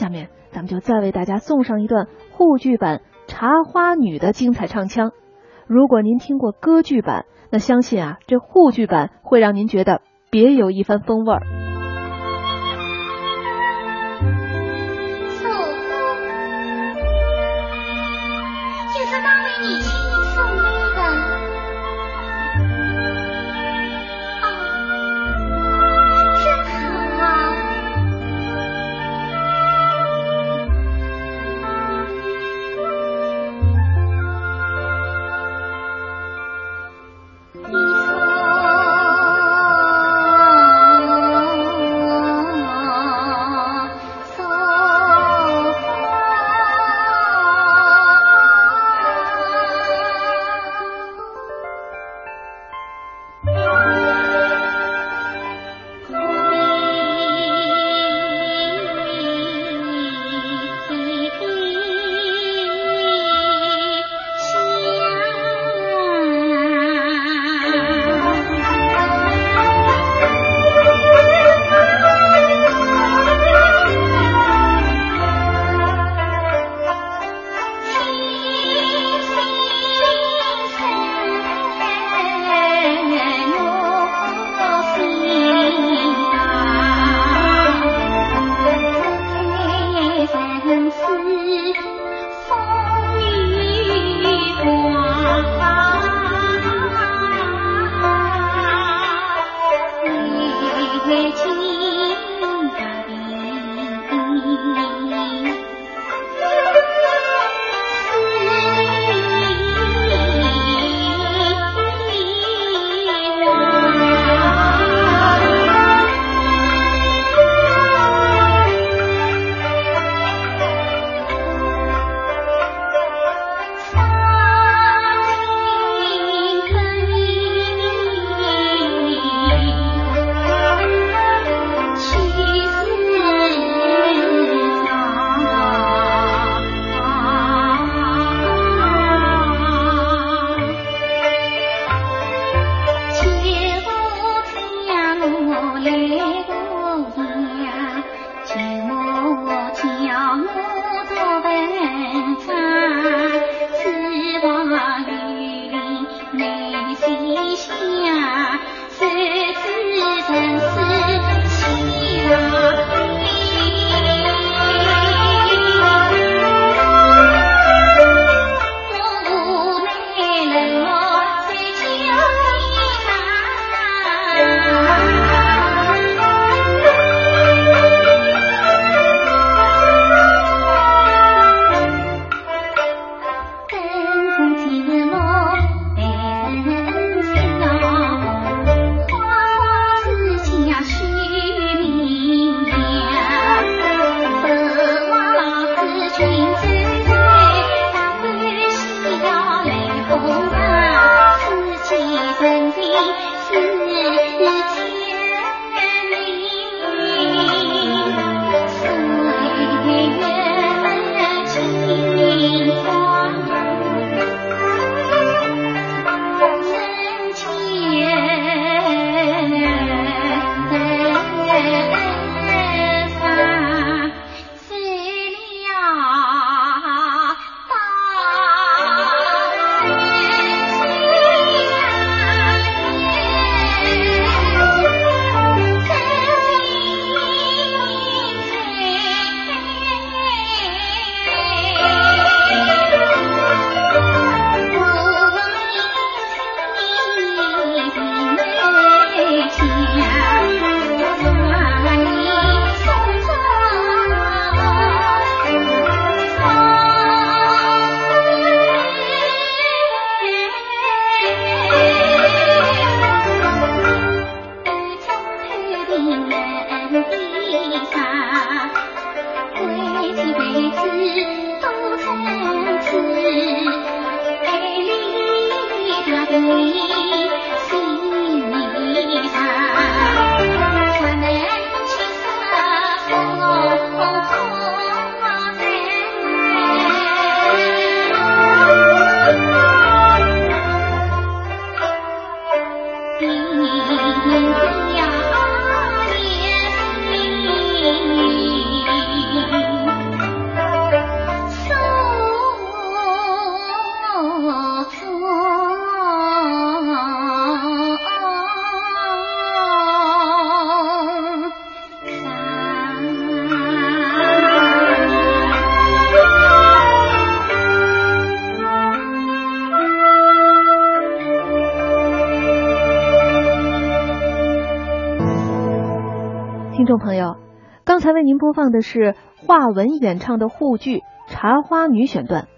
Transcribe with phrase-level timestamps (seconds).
[0.00, 5.12] 下面咱们就再为大家送上一段沪剧版《茶花女》的精彩唱腔。
[5.66, 10.00] 如果您听过歌剧版，那相信啊，这沪剧版会让您觉得
[10.30, 11.59] 别有一番风味儿。
[104.42, 105.59] 你
[157.10, 157.89] 一心。
[293.60, 295.09] 你认。
[326.80, 327.36] 听众朋友，
[327.84, 332.48] 刚才为您播放的是华文演唱的沪剧《茶花女》选段。